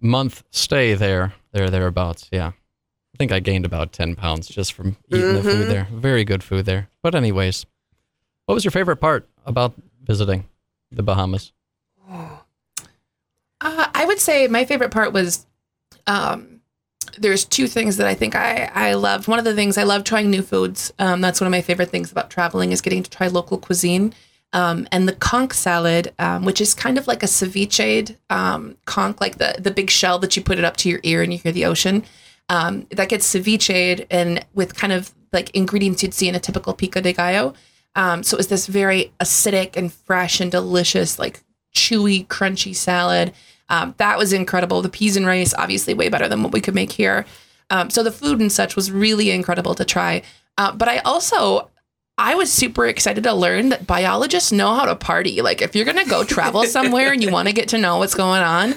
month 0.00 0.42
stay 0.50 0.94
there, 0.94 1.34
there 1.52 1.70
thereabouts. 1.70 2.28
Yeah. 2.32 2.48
I 2.48 3.16
think 3.18 3.32
I 3.32 3.40
gained 3.40 3.64
about 3.64 3.92
10 3.92 4.14
pounds 4.16 4.46
just 4.46 4.72
from 4.72 4.96
eating 5.08 5.34
the 5.34 5.42
food 5.42 5.66
Mhm. 5.66 5.68
there. 5.68 5.88
Very 5.92 6.24
good 6.24 6.42
food 6.44 6.66
there. 6.66 6.88
But, 7.02 7.14
anyways, 7.14 7.66
what 8.46 8.54
was 8.54 8.64
your 8.64 8.70
favorite 8.70 8.98
part 8.98 9.28
about 9.44 9.74
visiting 10.02 10.46
the 10.92 11.02
Bahamas? 11.02 11.52
Uh, 12.08 12.38
I 13.60 14.04
would 14.06 14.20
say 14.20 14.46
my 14.46 14.64
favorite 14.64 14.90
part 14.92 15.12
was 15.12 15.46
um, 16.06 16.60
there's 17.18 17.44
two 17.44 17.66
things 17.66 17.96
that 17.96 18.06
I 18.06 18.14
think 18.14 18.34
I, 18.36 18.70
I 18.72 18.94
loved. 18.94 19.26
One 19.26 19.38
of 19.38 19.44
the 19.44 19.54
things 19.54 19.76
I 19.76 19.82
love 19.82 20.04
trying 20.04 20.30
new 20.30 20.42
foods. 20.42 20.92
Um, 20.98 21.20
that's 21.20 21.40
one 21.40 21.46
of 21.46 21.50
my 21.50 21.60
favorite 21.60 21.90
things 21.90 22.12
about 22.12 22.30
traveling 22.30 22.70
is 22.72 22.80
getting 22.80 23.02
to 23.02 23.10
try 23.10 23.26
local 23.26 23.58
cuisine. 23.58 24.14
Um, 24.52 24.88
and 24.90 25.06
the 25.06 25.12
conch 25.12 25.52
salad, 25.52 26.14
um, 26.18 26.44
which 26.44 26.60
is 26.60 26.72
kind 26.74 26.96
of 26.96 27.06
like 27.06 27.22
a 27.22 27.26
ceviche 27.26 28.16
um, 28.30 28.76
conch, 28.86 29.20
like 29.20 29.38
the, 29.38 29.56
the 29.58 29.70
big 29.70 29.90
shell 29.90 30.18
that 30.20 30.36
you 30.36 30.42
put 30.42 30.58
it 30.58 30.64
up 30.64 30.76
to 30.78 30.88
your 30.88 31.00
ear 31.02 31.22
and 31.22 31.32
you 31.32 31.38
hear 31.38 31.52
the 31.52 31.66
ocean. 31.66 32.04
Um, 32.48 32.86
that 32.90 33.10
gets 33.10 33.32
cevicheed 33.32 34.06
and 34.10 34.44
with 34.54 34.74
kind 34.74 34.92
of 34.92 35.10
like 35.32 35.50
ingredients 35.54 36.02
you'd 36.02 36.14
see 36.14 36.28
in 36.28 36.34
a 36.34 36.40
typical 36.40 36.72
pico 36.72 37.02
de 37.02 37.12
gallo. 37.12 37.52
Um, 37.94 38.22
so 38.22 38.36
it 38.36 38.38
was 38.38 38.48
this 38.48 38.66
very 38.66 39.12
acidic 39.20 39.76
and 39.76 39.92
fresh 39.92 40.40
and 40.40 40.50
delicious, 40.50 41.18
like 41.18 41.42
chewy, 41.74 42.26
crunchy 42.26 42.74
salad. 42.74 43.34
Um, 43.68 43.94
that 43.98 44.16
was 44.16 44.32
incredible. 44.32 44.80
The 44.80 44.88
peas 44.88 45.16
and 45.16 45.26
rice, 45.26 45.52
obviously, 45.52 45.92
way 45.92 46.08
better 46.08 46.26
than 46.26 46.42
what 46.42 46.52
we 46.52 46.62
could 46.62 46.74
make 46.74 46.92
here. 46.92 47.26
So 47.90 48.02
the 48.02 48.10
food 48.10 48.40
and 48.40 48.50
such 48.50 48.76
was 48.76 48.90
really 48.90 49.30
incredible 49.30 49.74
to 49.74 49.84
try. 49.84 50.22
Uh, 50.56 50.72
but 50.72 50.88
I 50.88 50.98
also, 50.98 51.68
I 52.18 52.34
was 52.34 52.52
super 52.52 52.84
excited 52.86 53.22
to 53.22 53.32
learn 53.32 53.68
that 53.68 53.86
biologists 53.86 54.50
know 54.50 54.74
how 54.74 54.84
to 54.86 54.96
party. 54.96 55.40
Like 55.40 55.62
if 55.62 55.76
you're 55.76 55.84
gonna 55.84 56.04
go 56.04 56.24
travel 56.24 56.64
somewhere 56.64 57.12
and 57.12 57.22
you 57.22 57.30
want 57.30 57.46
to 57.46 57.54
get 57.54 57.68
to 57.68 57.78
know 57.78 57.98
what's 57.98 58.14
going 58.14 58.42
on, 58.42 58.74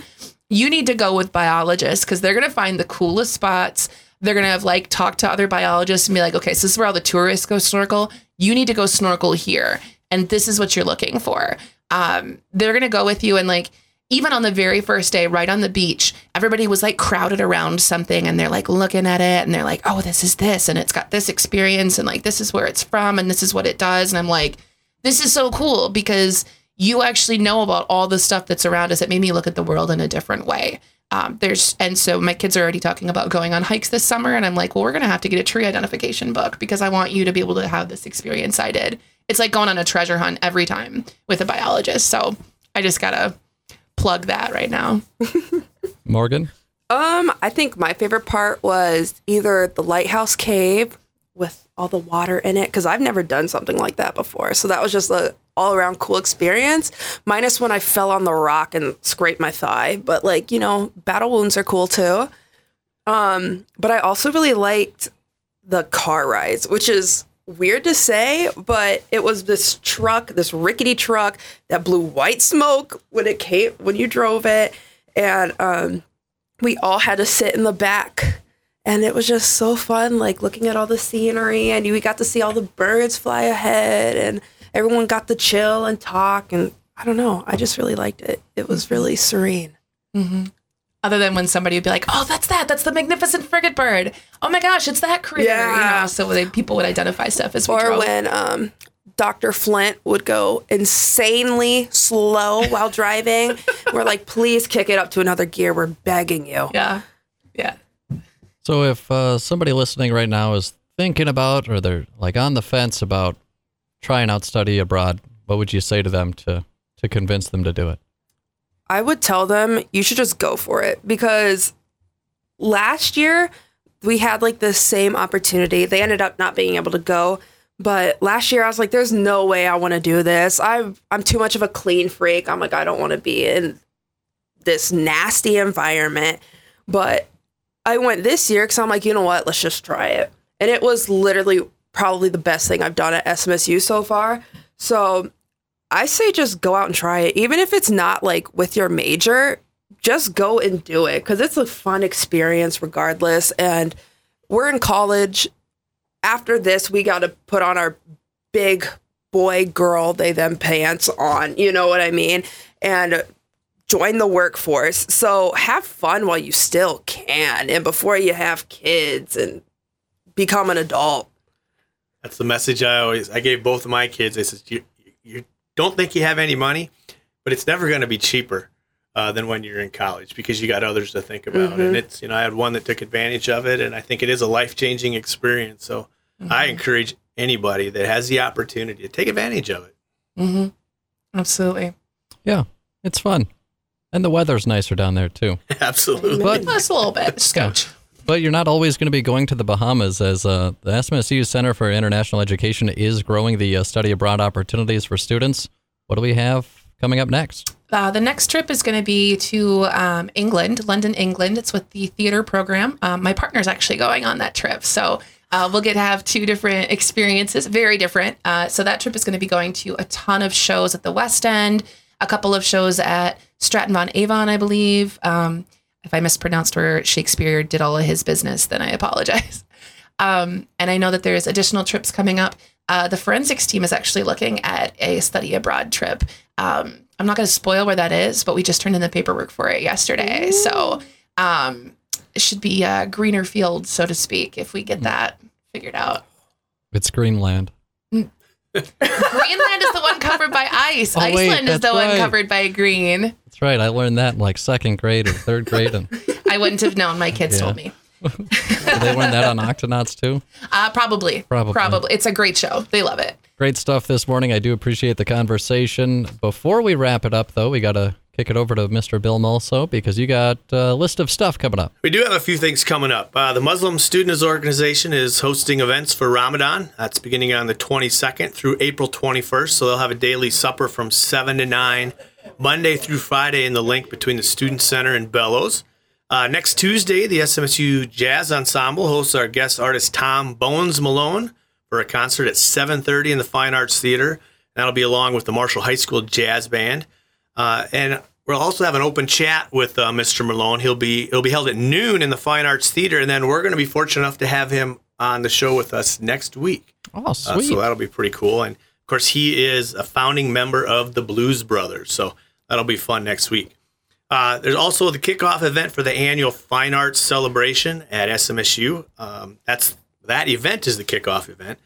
you 0.50 0.70
need 0.70 0.86
to 0.88 0.94
go 0.94 1.16
with 1.16 1.32
biologists 1.32 2.06
because 2.06 2.22
they're 2.22 2.36
gonna 2.36 2.52
find 2.52 2.80
the 2.80 2.86
coolest 2.86 3.34
spots. 3.34 3.90
They're 4.22 4.36
gonna 4.36 4.48
have 4.48 4.64
like 4.64 4.88
talk 4.90 5.18
to 5.18 5.30
other 5.32 5.48
biologists 5.48 6.08
and 6.08 6.14
be 6.14 6.22
like, 6.22 6.36
okay, 6.36 6.54
so 6.54 6.66
this 6.66 6.74
is 6.74 6.78
where 6.78 6.86
all 6.86 6.94
the 6.94 7.02
tourists 7.02 7.48
go 7.48 7.58
snorkel. 7.58 8.12
You 8.38 8.54
need 8.54 8.68
to 8.68 8.76
go 8.76 8.86
snorkel 8.86 9.34
here, 9.34 9.80
and 10.12 10.30
this 10.30 10.48
is 10.48 10.60
what 10.60 10.76
you're 10.76 10.86
looking 10.86 11.18
for. 11.18 11.58
Um, 11.90 12.38
they're 12.54 12.74
gonna 12.74 12.90
go 12.90 13.06
with 13.06 13.24
you 13.24 13.38
and 13.38 13.48
like 13.48 13.72
even 14.12 14.34
on 14.34 14.42
the 14.42 14.52
very 14.52 14.82
first 14.82 15.14
day, 15.14 15.26
right 15.26 15.48
on 15.48 15.62
the 15.62 15.70
beach, 15.70 16.14
everybody 16.36 16.68
was 16.68 16.84
like 16.84 16.98
crowded 16.98 17.40
around 17.40 17.82
something 17.82 18.28
and 18.28 18.38
they're 18.38 18.50
like 18.50 18.68
looking 18.68 19.08
at 19.08 19.22
it 19.22 19.46
and 19.46 19.56
they're 19.56 19.64
like, 19.64 19.82
oh, 19.86 20.02
this 20.02 20.22
is 20.22 20.36
this 20.36 20.68
and 20.68 20.78
it's 20.78 20.92
got 20.92 21.12
this 21.12 21.30
experience 21.30 21.98
and 21.98 22.06
like 22.06 22.24
this 22.24 22.42
is 22.42 22.52
where 22.52 22.68
it's 22.68 22.84
from 22.84 23.18
and 23.18 23.30
this 23.30 23.42
is 23.42 23.54
what 23.54 23.66
it 23.66 23.78
does. 23.78 24.12
And 24.12 24.20
I'm 24.20 24.28
like, 24.28 24.58
this 25.02 25.24
is 25.24 25.32
so 25.32 25.50
cool 25.50 25.88
because 25.88 26.44
you 26.76 27.02
actually 27.04 27.38
know 27.38 27.62
about 27.62 27.86
all 27.90 28.10
the 28.10 28.20
stuff 28.20 28.48
that's 28.48 28.66
around 28.66 28.92
us. 28.92 29.02
It 29.02 29.08
made 29.08 29.22
me 29.22 29.32
look 29.32 29.48
at 29.48 29.56
the 29.56 29.64
world 29.64 29.90
in 29.90 30.02
a 30.02 30.10
different 30.10 30.46
way. 30.46 30.82
Um, 31.12 31.38
there's 31.40 31.78
and 31.80 31.98
so 31.98 32.20
my 32.20 32.34
kids 32.34 32.58
are 32.58 32.62
already 32.62 32.80
talking 32.80 33.10
about 33.10 33.30
going 33.30 33.54
on 33.54 33.64
hikes 33.64 33.90
this 33.90 34.04
summer, 34.04 34.34
and 34.34 34.46
I'm 34.46 34.56
like, 34.56 34.76
well, 34.76 34.84
we're 34.86 34.94
gonna 34.94 35.08
have 35.08 35.22
to 35.22 35.30
get 35.30 35.40
a 35.40 35.44
tree 35.44 35.66
identification 35.66 36.32
book 36.32 36.58
because 36.58 36.82
I 36.82 36.88
want 36.88 37.12
you 37.12 37.26
to 37.26 37.34
be 37.34 37.42
able 37.42 37.56
to 37.56 37.68
have 37.68 37.90
this 37.90 38.06
experience 38.06 38.60
I 38.60 38.72
did. 38.72 38.98
It's 39.28 39.40
like 39.40 39.52
going 39.52 39.68
on 39.68 39.78
a 39.78 39.84
treasure 39.84 40.18
hunt 40.18 40.40
every 40.42 40.66
time 40.66 41.04
with 41.28 41.42
a 41.42 41.46
biologist. 41.46 42.08
So 42.08 42.38
I 42.76 42.82
just 42.82 43.02
gotta 43.02 43.36
plug 44.02 44.26
that 44.26 44.52
right 44.52 44.70
now. 44.70 45.02
Morgan? 46.06 46.50
Um, 46.90 47.32
I 47.42 47.50
think 47.50 47.78
my 47.78 47.94
favorite 47.94 48.26
part 48.26 48.62
was 48.64 49.22
either 49.28 49.68
the 49.68 49.84
lighthouse 49.84 50.36
cave 50.36 50.98
with 51.36 51.68
all 51.78 51.88
the 51.88 51.98
water 51.98 52.40
in 52.40 52.58
it 52.58 52.66
because 52.66 52.86
I've 52.86 53.00
never 53.00 53.24
done 53.24 53.48
something 53.48 53.78
like 53.78 53.96
that 53.96 54.16
before. 54.16 54.54
So 54.54 54.68
that 54.68 54.82
was 54.82 54.92
just 54.92 55.10
a 55.10 55.36
all 55.56 55.74
around 55.74 56.00
cool 56.00 56.18
experience. 56.18 56.92
Minus 57.26 57.62
when 57.62 57.72
I 57.72 57.80
fell 57.80 58.12
on 58.12 58.24
the 58.24 58.34
rock 58.34 58.74
and 58.74 58.96
scraped 59.02 59.40
my 59.40 59.52
thigh, 59.52 59.98
but 59.98 60.24
like 60.24 60.52
you 60.52 60.60
know, 60.60 60.92
battle 61.06 61.32
wounds 61.32 61.56
are 61.56 61.64
cool 61.64 61.88
too. 61.88 62.28
Um, 63.08 63.66
but 63.78 63.92
I 63.92 64.00
also 64.00 64.32
really 64.32 64.54
liked 64.54 65.10
the 65.64 65.84
car 65.86 66.28
rides, 66.28 66.68
which 66.68 66.90
is 66.90 67.26
weird 67.58 67.84
to 67.86 67.94
say, 67.94 68.50
but 68.58 69.04
it 69.12 69.24
was 69.24 69.44
this 69.46 69.80
truck, 69.82 70.28
this 70.30 70.54
rickety 70.54 70.96
truck 70.96 71.38
that 71.70 71.84
blew 71.84 72.00
white 72.00 72.42
smoke 72.42 73.02
when 73.10 73.28
it 73.28 73.40
came 73.40 73.72
when 73.74 73.96
you 73.96 74.08
drove 74.08 74.46
it, 74.46 74.74
and 75.16 75.54
um 75.60 76.04
we 76.62 76.78
all 76.78 77.00
had 77.00 77.18
to 77.18 77.26
sit 77.26 77.56
in 77.56 77.64
the 77.64 77.74
back. 77.74 78.42
And 78.86 79.04
it 79.04 79.14
was 79.14 79.28
just 79.28 79.54
so 79.54 79.76
fun 79.76 80.18
like 80.18 80.42
looking 80.42 80.68
at 80.68 80.76
all 80.76 80.88
the 80.88 80.98
scenery. 80.98 81.72
And 81.72 81.86
we 81.86 82.00
got 82.00 82.18
to 82.18 82.26
see 82.26 82.42
all 82.42 82.54
the 82.54 82.62
birds 82.64 83.18
fly 83.18 83.44
ahead. 83.44 84.16
And 84.18 84.42
everyone 84.74 85.06
got 85.06 85.28
to 85.28 85.36
chill 85.36 85.86
and 85.86 86.00
talk. 86.00 86.52
And 86.54 86.72
i 86.98 87.04
don't 87.04 87.18
know 87.18 87.44
i 87.48 87.56
just 87.56 87.78
really 87.78 87.96
liked 87.96 88.22
it. 88.22 88.42
It 88.56 88.68
was 88.68 88.92
really 88.92 89.16
serene 89.16 89.78
Other 91.04 91.18
than 91.18 91.34
when 91.34 91.48
somebody 91.48 91.76
would 91.78 91.84
be 91.84 91.90
like, 91.90 92.06
"Oh, 92.10 92.26
that's 92.28 92.46
that. 92.48 92.68
That's 92.68 92.84
the 92.84 92.92
magnificent 92.92 93.44
frigate 93.46 93.76
bird. 93.76 94.12
Oh 94.42 94.50
my 94.50 94.60
gosh, 94.60 94.88
it's 94.88 95.00
that 95.00 95.24
critter." 95.24 95.44
You 95.50 95.50
Yeah. 95.50 96.02
know, 96.02 96.08
so 96.08 96.28
they, 96.28 96.46
people 96.46 96.76
would 96.76 96.86
identify 96.86 97.30
stuff 97.30 97.56
as 97.56 97.68
we 97.68 97.74
or 97.76 97.82
drove. 97.88 98.00
when 98.00 98.28
um 98.28 98.72
Dr. 99.18 99.52
Flint 99.52 99.98
would 100.04 100.26
go 100.26 100.64
insanely 100.70 101.88
slow 101.92 102.68
while 102.68 102.90
driving. 103.02 103.58
We're 103.94 104.04
like, 104.04 104.26
please 104.26 104.68
kick 104.68 104.90
it 104.90 104.98
up 105.00 105.12
to 105.12 105.22
another 105.22 105.46
gear. 105.46 105.74
We're 105.74 105.88
begging 105.88 106.46
you. 106.46 106.70
yeah, 106.74 107.02
yeah. 107.56 107.76
So, 108.64 108.84
if 108.84 109.10
uh, 109.10 109.38
somebody 109.40 109.74
listening 109.74 110.14
right 110.14 110.30
now 110.30 110.54
is 110.54 110.74
thinking 110.98 111.28
about 111.28 111.68
or 111.68 111.82
they're 111.82 112.06
like 112.20 112.38
on 112.38 112.54
the 112.54 112.62
fence 112.62 113.02
about 113.02 113.36
trying 114.04 114.30
out 114.30 114.44
study 114.44 114.78
abroad, 114.78 115.20
what 115.46 115.58
would 115.58 115.74
you 115.74 115.82
say 115.82 116.02
to 116.04 116.10
them 116.12 116.32
to, 116.34 116.64
to 116.98 117.10
convince 117.10 117.50
them 117.50 117.64
to 117.64 117.74
do 117.74 117.90
it? 117.90 118.00
I 118.92 119.02
would 119.02 119.22
tell 119.22 119.46
them 119.46 119.82
you 119.94 120.04
should 120.04 120.18
just 120.18 120.38
go 120.38 120.58
for 120.58 120.84
it 120.84 121.00
because 121.08 121.72
last 122.60 123.16
year 123.16 123.50
we 124.04 124.18
had 124.18 124.42
like 124.42 124.60
the 124.60 124.74
same 124.74 125.16
opportunity. 125.16 125.86
They 125.86 126.02
ended 126.02 126.20
up 126.20 126.38
not 126.38 126.58
being 126.58 126.76
able 126.76 126.92
to 126.92 127.00
go, 127.00 127.40
but 127.80 128.22
last 128.22 128.52
year 128.52 128.66
I 128.66 128.68
was 128.68 128.80
like, 128.80 128.92
"There's 128.92 129.14
no 129.14 129.46
way 129.46 129.66
I 129.66 129.78
want 129.78 129.94
to 129.94 130.02
do 130.02 130.24
this. 130.24 130.60
I'm 130.60 130.98
I'm 131.10 131.24
too 131.24 131.40
much 131.40 131.56
of 131.56 131.62
a 131.62 131.70
clean 131.70 132.10
freak. 132.10 132.50
I'm 132.50 132.60
like, 132.60 132.74
I 132.74 132.84
don't 132.84 133.00
want 133.00 133.12
to 133.12 133.18
be 133.18 133.46
in 133.48 133.80
this 134.66 134.92
nasty 134.92 135.56
environment." 135.56 136.40
But 136.86 137.30
I 137.86 137.98
went 137.98 138.24
this 138.26 138.50
year 138.52 138.66
because 138.66 138.78
I'm 138.78 138.90
like, 138.90 139.06
you 139.06 139.14
know 139.14 139.22
what? 139.22 139.46
Let's 139.46 139.62
just 139.62 139.86
try 139.86 140.08
it, 140.08 140.34
and 140.60 140.70
it 140.70 140.82
was 140.82 141.08
literally 141.08 141.62
probably 141.94 142.28
the 142.28 142.38
best 142.38 142.68
thing 142.68 142.84
I've 142.84 142.96
done 142.96 143.14
at 143.14 143.26
SMSU 143.26 143.82
so 143.82 144.04
far. 144.04 144.44
So 144.76 145.32
I 145.92 146.06
say 146.06 146.32
just 146.32 146.62
go 146.62 146.76
out 146.76 146.86
and 146.86 146.96
try 146.96 147.20
it. 147.20 147.38
Even 147.38 147.60
if 147.60 147.74
it's 147.74 147.90
not 147.90 148.24
like 148.24 148.54
with 148.56 148.76
your 148.78 148.90
major, 148.90 149.60
just 150.00 150.34
go 150.34 150.60
and 150.60 150.84
do 150.84 151.06
it 151.06 151.20
because 151.20 151.40
it's 151.40 151.58
a 151.58 151.66
fun 151.66 152.02
experience 152.02 152.82
regardless. 152.82 153.52
And 153.52 153.94
we're 154.50 154.70
in 154.70 154.80
college. 154.80 155.48
After 156.24 156.58
this, 156.58 156.90
we 156.90 157.04
got 157.04 157.20
to 157.20 157.30
put 157.48 157.62
on 157.62 157.78
our 157.78 157.98
big 158.54 158.88
boy, 159.32 159.66
girl, 159.66 160.14
they 160.14 160.32
them 160.32 160.56
pants 160.56 161.10
on. 161.10 161.58
You 161.58 161.72
know 161.72 161.88
what 161.88 162.02
I 162.02 162.12
mean? 162.12 162.44
And 162.82 163.24
join 163.88 164.18
the 164.18 164.28
workforce. 164.28 165.06
So 165.10 165.54
have 165.54 165.84
fun 165.84 166.26
while 166.28 166.38
you 166.38 166.52
still 166.52 167.00
can 167.06 167.70
and 167.70 167.84
before 167.84 168.18
you 168.18 168.34
have 168.34 168.70
kids 168.70 169.36
and 169.36 169.62
become 170.36 170.70
an 170.70 170.78
adult. 170.78 171.30
That's 172.22 172.38
the 172.38 172.44
message 172.44 172.84
I 172.84 173.00
always 173.00 173.30
I 173.30 173.40
gave 173.40 173.64
both 173.64 173.84
of 173.86 173.92
my 173.92 174.08
kids. 174.08 174.38
I 174.38 174.44
said, 174.44 174.84
don't 175.82 175.96
think 175.96 176.16
you 176.16 176.24
have 176.24 176.40
any 176.40 176.56
money, 176.56 176.90
but 177.44 177.54
it's 177.54 177.68
never 177.68 177.90
going 177.90 178.02
to 178.02 178.08
be 178.08 178.18
cheaper 178.18 178.70
uh, 179.16 179.32
than 179.32 179.48
when 179.48 179.64
you're 179.64 179.80
in 179.80 179.90
college 179.90 180.36
because 180.36 180.62
you 180.62 180.68
got 180.68 180.84
others 180.84 181.12
to 181.12 181.22
think 181.22 181.48
about. 181.48 181.80
And 181.80 181.96
it's 181.96 182.22
you 182.22 182.28
know 182.28 182.36
I 182.36 182.42
had 182.44 182.54
one 182.54 182.74
that 182.74 182.86
took 182.86 183.02
advantage 183.02 183.50
of 183.50 183.66
it, 183.66 183.80
and 183.80 183.96
I 183.96 184.02
think 184.02 184.24
it 184.24 184.30
is 184.30 184.42
a 184.42 184.48
life 184.48 184.76
changing 184.76 185.14
experience. 185.14 185.86
So 185.86 186.08
I 186.50 186.66
encourage 186.66 187.16
anybody 187.38 187.90
that 187.90 188.06
has 188.06 188.28
the 188.28 188.40
opportunity 188.40 189.04
to 189.04 189.10
take 189.10 189.28
advantage 189.28 189.70
of 189.70 189.86
it. 189.86 189.96
Mm-hmm. 190.38 190.68
Absolutely. 191.38 191.94
Yeah, 192.44 192.64
it's 193.04 193.20
fun. 193.20 193.48
And 194.14 194.26
the 194.26 194.30
weather's 194.30 194.68
nicer 194.68 194.96
down 194.96 195.14
there, 195.14 195.30
too. 195.30 195.60
Absolutely. 195.82 196.44
But 196.44 196.64
Just 196.64 196.90
a 196.90 196.94
little 196.94 197.12
bit. 197.12 197.40
Scotch. 197.40 197.88
But 198.32 198.42
you're 198.42 198.50
not 198.50 198.70
always 198.70 198.96
going 198.96 199.08
to 199.08 199.12
be 199.12 199.22
going 199.22 199.46
to 199.48 199.56
the 199.56 199.66
Bahamas, 199.66 200.22
as 200.22 200.46
uh, 200.46 200.72
the 200.84 200.92
SMSU 200.92 201.46
Center 201.46 201.74
for 201.74 201.92
International 201.92 202.40
Education 202.40 202.88
is 202.88 203.24
growing 203.24 203.58
the 203.58 203.76
uh, 203.76 203.84
study 203.84 204.10
abroad 204.10 204.40
opportunities 204.40 205.04
for 205.04 205.18
students. 205.18 205.68
What 206.08 206.16
do 206.16 206.22
we 206.22 206.34
have 206.36 206.66
coming 207.02 207.20
up 207.20 207.30
next? 207.30 207.76
Uh, 207.92 208.10
the 208.10 208.22
next 208.22 208.50
trip 208.50 208.72
is 208.72 208.84
going 208.84 208.98
to 208.98 209.04
be 209.04 209.36
to 209.36 209.84
um, 209.88 210.30
England, 210.34 210.88
London, 210.88 211.14
England. 211.14 211.58
It's 211.58 211.74
with 211.74 211.90
the 211.90 212.08
theater 212.08 212.42
program. 212.42 212.98
Um, 213.02 213.22
my 213.22 213.34
partner's 213.34 213.68
actually 213.68 213.98
going 213.98 214.24
on 214.24 214.38
that 214.38 214.56
trip, 214.56 214.86
so 214.86 215.20
uh, 215.52 215.70
we'll 215.70 215.82
get 215.82 215.96
to 215.96 216.00
have 216.00 216.24
two 216.24 216.46
different 216.46 216.90
experiences, 216.90 217.68
very 217.68 217.98
different. 217.98 218.38
Uh, 218.46 218.70
so 218.70 218.82
that 218.86 219.02
trip 219.02 219.14
is 219.14 219.26
going 219.26 219.34
to 219.34 219.40
be 219.40 219.46
going 219.46 219.74
to 219.74 219.98
a 220.00 220.06
ton 220.06 220.42
of 220.42 220.54
shows 220.54 220.96
at 220.96 221.04
the 221.04 221.12
West 221.12 221.46
End, 221.46 221.84
a 222.22 222.28
couple 222.28 222.56
of 222.56 222.64
shows 222.64 222.98
at 222.98 223.38
Stratton 223.58 223.94
von 223.94 224.10
Avon, 224.16 224.48
I 224.48 224.56
believe. 224.56 225.20
Um, 225.22 225.66
if 226.04 226.14
I 226.14 226.20
mispronounced 226.20 226.76
where 226.76 227.04
Shakespeare 227.04 227.64
did 227.64 227.82
all 227.82 227.98
of 227.98 228.06
his 228.06 228.24
business, 228.24 228.66
then 228.66 228.82
I 228.82 228.90
apologize. 228.90 229.64
Um, 230.20 230.68
and 230.78 230.92
I 230.92 230.98
know 231.00 231.10
that 231.10 231.24
there's 231.24 231.48
additional 231.48 231.84
trips 231.84 232.12
coming 232.12 232.40
up. 232.40 232.56
Uh, 232.88 233.08
the 233.08 233.18
forensics 233.18 233.66
team 233.66 233.84
is 233.84 233.92
actually 233.92 234.22
looking 234.22 234.64
at 234.64 234.94
a 235.00 235.20
study 235.20 235.56
abroad 235.56 235.92
trip. 235.92 236.24
Um, 236.60 237.08
I'm 237.18 237.26
not 237.26 237.38
going 237.38 237.48
to 237.48 237.52
spoil 237.52 237.88
where 237.88 237.96
that 237.96 238.12
is, 238.12 238.44
but 238.44 238.54
we 238.54 238.62
just 238.62 238.82
turned 238.82 238.94
in 238.94 239.02
the 239.02 239.10
paperwork 239.10 239.50
for 239.50 239.68
it 239.68 239.82
yesterday. 239.82 240.52
So 240.52 241.02
um, 241.38 241.94
it 242.36 242.42
should 242.44 242.62
be 242.62 242.84
a 242.84 243.08
greener 243.08 243.44
field, 243.44 243.88
so 243.88 244.06
to 244.06 244.14
speak, 244.14 244.60
if 244.60 244.74
we 244.74 244.84
get 244.84 245.02
that 245.02 245.40
figured 245.74 245.96
out. 245.96 246.24
It's 246.92 247.10
Greenland. 247.10 247.72
Greenland 248.74 249.82
is 249.84 249.92
the 249.94 250.00
one 250.02 250.20
covered 250.20 250.52
by 250.52 250.68
ice. 250.72 251.16
Oh, 251.18 251.20
wait, 251.20 251.50
Iceland 251.50 251.70
is 251.70 251.80
the 251.80 251.92
that's 251.92 251.94
one 251.94 252.18
covered 252.18 252.48
by 252.48 252.68
green. 252.70 253.22
That's 253.46 253.62
right. 253.62 253.80
I 253.80 253.90
learned 253.90 254.18
that 254.18 254.36
in 254.36 254.40
like 254.40 254.58
second 254.58 254.98
grade 255.00 255.28
or 255.28 255.34
third 255.34 255.66
grade, 255.66 255.94
and 255.94 256.08
I 256.50 256.58
wouldn't 256.58 256.82
have 256.82 256.96
known. 256.98 257.20
My 257.20 257.32
kids 257.32 257.56
Yeah. 257.56 257.62
told 257.66 257.76
me. 257.76 257.92
they 258.22 259.16
learned 259.16 259.34
that 259.34 259.46
on 259.46 259.58
Octonauts 259.58 260.16
too. 260.20 260.42
Uh, 260.72 260.90
probably. 260.92 261.42
Probably. 261.44 261.74
Probably. 261.74 262.14
It's 262.14 262.26
a 262.28 262.32
great 262.32 262.56
show. 262.58 262.82
They 262.92 263.02
love 263.04 263.20
it. 263.20 263.36
Great 263.62 263.78
stuff 263.78 264.08
this 264.08 264.28
morning. 264.28 264.52
I 264.52 264.58
do 264.58 264.74
appreciate 264.74 265.18
the 265.18 265.24
conversation. 265.24 266.26
Before 266.42 266.82
we 266.82 266.96
wrap 266.96 267.26
it 267.26 267.34
up, 267.36 267.52
though, 267.52 267.70
we 267.70 267.80
got 267.80 267.92
to 267.92 268.16
kick 268.36 268.50
it 268.50 268.58
over 268.58 268.74
to 268.74 268.88
Mr. 268.88 269.22
Bill 269.22 269.38
Mulso 269.38 269.88
because 269.88 270.18
you 270.18 270.26
got 270.26 270.58
a 270.72 270.96
list 270.96 271.20
of 271.20 271.30
stuff 271.30 271.60
coming 271.60 271.80
up. 271.80 271.94
We 272.02 272.10
do 272.10 272.24
have 272.24 272.32
a 272.32 272.40
few 272.40 272.58
things 272.58 272.84
coming 272.84 273.12
up. 273.12 273.36
Uh, 273.36 273.54
the 273.54 273.62
Muslim 273.62 274.00
Students 274.00 274.42
Organization 274.42 275.14
is 275.14 275.42
hosting 275.42 275.80
events 275.80 276.12
for 276.12 276.28
Ramadan. 276.28 276.90
That's 276.98 277.20
beginning 277.20 277.54
on 277.54 277.68
the 277.68 277.76
22nd 277.76 278.52
through 278.52 278.78
April 278.80 279.08
21st. 279.08 279.70
So 279.70 279.86
they'll 279.86 280.00
have 280.00 280.10
a 280.10 280.16
daily 280.16 280.50
supper 280.50 280.88
from 280.88 281.12
7 281.12 281.60
to 281.60 281.66
9, 281.68 282.14
Monday 282.58 282.98
through 282.98 283.20
Friday 283.20 283.68
in 283.68 283.74
the 283.74 283.84
link 283.84 284.10
between 284.10 284.38
the 284.38 284.44
Student 284.44 284.82
Center 284.82 285.14
and 285.14 285.32
Bellows. 285.32 285.84
Uh, 286.32 286.48
next 286.48 286.80
Tuesday, 286.80 287.28
the 287.28 287.42
SMSU 287.42 288.10
Jazz 288.10 288.52
Ensemble 288.52 289.08
hosts 289.08 289.36
our 289.36 289.48
guest 289.48 289.80
artist 289.80 290.16
Tom 290.16 290.56
Bones 290.56 291.00
Malone 291.00 291.54
for 291.92 292.00
a 292.00 292.06
concert 292.06 292.48
at 292.48 292.54
7:30 292.56 293.34
in 293.34 293.38
the 293.38 293.44
Fine 293.44 293.74
Arts 293.74 294.00
Theater. 294.00 294.40
That'll 294.76 294.94
be 294.94 295.02
along 295.02 295.34
with 295.34 295.44
the 295.44 295.52
Marshall 295.52 295.82
High 295.82 295.96
School 295.96 296.22
Jazz 296.22 296.70
Band. 296.70 297.06
Uh, 297.58 297.86
and 297.92 298.22
we'll 298.48 298.58
also 298.60 298.86
have 298.86 298.96
an 298.96 299.02
open 299.02 299.28
chat 299.28 299.68
with 299.74 300.00
uh, 300.00 300.10
Mr. 300.12 300.46
Malone. 300.48 300.80
He'll 300.80 300.96
be 300.96 301.26
it'll 301.26 301.42
be 301.42 301.50
held 301.50 301.68
at 301.68 301.76
noon 301.76 302.22
in 302.22 302.30
the 302.30 302.38
Fine 302.38 302.66
Arts 302.66 302.90
Theater, 302.90 303.20
and 303.20 303.30
then 303.30 303.46
we're 303.46 303.62
going 303.62 303.74
to 303.74 303.78
be 303.78 303.86
fortunate 303.86 304.24
enough 304.24 304.38
to 304.38 304.48
have 304.48 304.72
him 304.72 305.00
on 305.20 305.42
the 305.42 305.50
show 305.50 305.76
with 305.76 305.94
us 305.94 306.22
next 306.22 306.56
week. 306.56 306.94
Oh, 307.14 307.26
Uh, 307.26 307.34
sweet. 307.34 307.68
so 307.68 307.82
that'll 307.82 307.98
be 307.98 308.08
pretty 308.08 308.32
cool. 308.32 308.64
And 308.64 308.78
of 308.78 309.06
course, 309.08 309.28
he 309.28 309.66
is 309.66 309.94
a 309.94 310.04
founding 310.06 310.54
member 310.54 310.86
of 310.86 311.14
the 311.14 311.22
Blues 311.22 311.62
Brothers, 311.64 312.14
so 312.14 312.36
that'll 312.70 312.86
be 312.86 312.96
fun 312.96 313.26
next 313.26 313.52
week. 313.52 313.76
Uh, 314.30 314.60
there's 314.60 314.76
also 314.76 315.12
the 315.12 315.20
kickoff 315.20 315.62
event 315.62 315.92
for 315.92 316.04
the 316.04 316.14
annual 316.14 316.52
Fine 316.52 316.94
Arts 316.94 317.20
Celebration 317.20 318.06
at 318.10 318.30
SMSU. 318.30 319.04
Um, 319.18 319.58
that's 319.66 319.98
that 320.26 320.48
event 320.48 320.88
is 320.88 320.98
the 320.98 321.04
kickoff 321.04 321.50
event. 321.50 321.80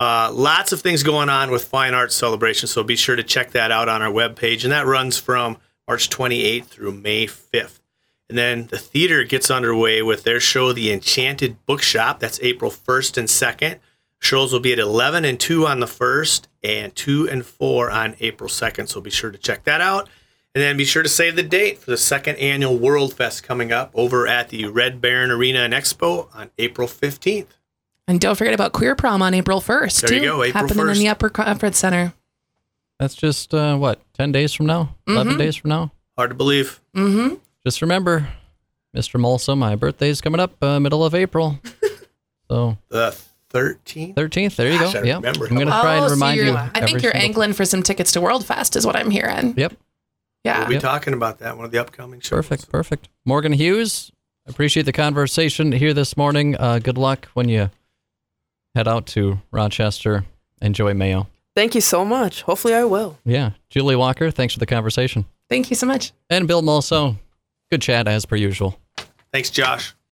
Uh, 0.00 0.30
lots 0.32 0.72
of 0.72 0.80
things 0.80 1.02
going 1.02 1.28
on 1.28 1.50
with 1.50 1.64
Fine 1.64 1.94
Arts 1.94 2.14
Celebration, 2.14 2.66
so 2.68 2.82
be 2.82 2.96
sure 2.96 3.16
to 3.16 3.22
check 3.22 3.52
that 3.52 3.70
out 3.70 3.88
on 3.88 4.02
our 4.02 4.10
webpage. 4.10 4.64
And 4.64 4.72
that 4.72 4.86
runs 4.86 5.18
from 5.18 5.56
March 5.86 6.10
28th 6.10 6.66
through 6.66 6.92
May 6.92 7.26
5th. 7.26 7.80
And 8.28 8.38
then 8.38 8.66
the 8.66 8.78
theater 8.78 9.22
gets 9.24 9.50
underway 9.50 10.02
with 10.02 10.24
their 10.24 10.40
show, 10.40 10.72
The 10.72 10.92
Enchanted 10.92 11.64
Bookshop. 11.66 12.20
That's 12.20 12.40
April 12.42 12.70
1st 12.70 13.18
and 13.18 13.28
2nd. 13.28 13.78
Shows 14.18 14.52
will 14.52 14.60
be 14.60 14.72
at 14.72 14.78
11 14.78 15.24
and 15.24 15.38
2 15.38 15.66
on 15.66 15.80
the 15.80 15.86
1st 15.86 16.46
and 16.62 16.94
2 16.96 17.28
and 17.28 17.44
4 17.44 17.90
on 17.90 18.16
April 18.20 18.48
2nd. 18.48 18.88
So 18.88 19.00
be 19.00 19.10
sure 19.10 19.30
to 19.30 19.38
check 19.38 19.64
that 19.64 19.82
out. 19.82 20.08
And 20.54 20.62
then 20.62 20.76
be 20.76 20.84
sure 20.84 21.02
to 21.02 21.08
save 21.08 21.36
the 21.36 21.42
date 21.42 21.78
for 21.78 21.90
the 21.90 21.96
second 21.96 22.36
annual 22.36 22.78
World 22.78 23.12
Fest 23.12 23.42
coming 23.42 23.72
up 23.72 23.90
over 23.92 24.26
at 24.26 24.48
the 24.48 24.66
Red 24.66 25.00
Baron 25.00 25.30
Arena 25.30 25.60
and 25.60 25.74
Expo 25.74 26.34
on 26.34 26.50
April 26.58 26.88
15th. 26.88 27.46
And 28.06 28.20
don't 28.20 28.36
forget 28.36 28.52
about 28.54 28.72
Queer 28.72 28.94
Prom 28.94 29.22
on 29.22 29.32
April 29.34 29.60
1st. 29.60 30.08
There 30.08 30.14
you 30.18 30.20
go, 30.24 30.42
April 30.42 30.62
Happening 30.66 30.84
1st. 30.86 30.92
in 30.92 30.98
the 30.98 31.08
Upper 31.08 31.28
Conference 31.30 31.78
Center. 31.78 32.12
That's 33.00 33.14
just, 33.14 33.54
uh, 33.54 33.76
what, 33.76 34.00
10 34.14 34.30
days 34.32 34.52
from 34.52 34.66
now? 34.66 34.94
11 35.08 35.38
days 35.38 35.56
from 35.56 35.70
now? 35.70 35.90
Hard 36.16 36.30
to 36.30 36.36
believe. 36.36 36.80
Mm-hmm. 36.94 37.36
Just 37.64 37.80
remember, 37.82 38.28
Mr. 38.94 39.18
Mulso, 39.20 39.56
my 39.56 39.74
birthday's 39.74 40.20
coming 40.20 40.38
up 40.40 40.62
uh, 40.62 40.78
middle 40.78 41.04
of 41.04 41.14
April. 41.14 41.58
so 42.50 42.76
The 42.90 43.16
13th? 43.52 44.14
13th, 44.14 44.56
there 44.56 44.70
you 44.70 44.78
Gosh, 44.78 44.92
go. 44.92 45.00
I 45.00 45.02
Yeah. 45.04 45.14
remember. 45.16 45.46
I'm 45.46 45.54
going 45.54 45.66
to 45.66 45.72
try 45.72 45.94
and 45.96 46.10
remind 46.10 46.40
you. 46.40 46.50
Oh, 46.50 46.70
I 46.74 46.80
think 46.84 47.02
you're 47.02 47.12
single- 47.12 47.20
angling 47.20 47.52
for 47.54 47.64
some 47.64 47.82
tickets 47.82 48.12
to 48.12 48.20
World 48.20 48.44
Fest, 48.44 48.76
is 48.76 48.84
what 48.86 48.96
I'm 48.96 49.10
hearing. 49.10 49.54
Yep. 49.56 49.74
Yeah. 50.44 50.58
We'll 50.60 50.68
be 50.68 50.74
Yep. 50.74 50.82
talking 50.82 51.14
about 51.14 51.38
that 51.38 51.56
one 51.56 51.64
of 51.64 51.72
the 51.72 51.78
upcoming 51.78 52.20
shows. 52.20 52.28
Perfect, 52.30 52.68
perfect. 52.70 53.08
Morgan 53.24 53.54
Hughes, 53.54 54.12
appreciate 54.46 54.82
the 54.84 54.92
conversation 54.92 55.72
here 55.72 55.94
this 55.94 56.16
morning. 56.18 56.54
Uh, 56.56 56.78
good 56.80 56.98
luck 56.98 57.28
when 57.34 57.48
you 57.48 57.70
head 58.74 58.88
out 58.88 59.06
to 59.08 59.40
Rochester. 59.50 60.24
Enjoy 60.60 60.94
Mayo. 60.94 61.28
Thank 61.54 61.74
you 61.74 61.80
so 61.80 62.04
much. 62.04 62.42
Hopefully, 62.42 62.74
I 62.74 62.84
will. 62.84 63.18
Yeah. 63.24 63.50
Julie 63.70 63.96
Walker, 63.96 64.30
thanks 64.30 64.54
for 64.54 64.60
the 64.60 64.66
conversation. 64.66 65.24
Thank 65.48 65.70
you 65.70 65.76
so 65.76 65.86
much. 65.86 66.12
And 66.28 66.48
Bill 66.48 66.62
Mulso, 66.62 67.16
good 67.70 67.82
chat 67.82 68.08
as 68.08 68.26
per 68.26 68.36
usual. 68.36 68.78
Thanks, 69.32 69.50
Josh. 69.50 69.94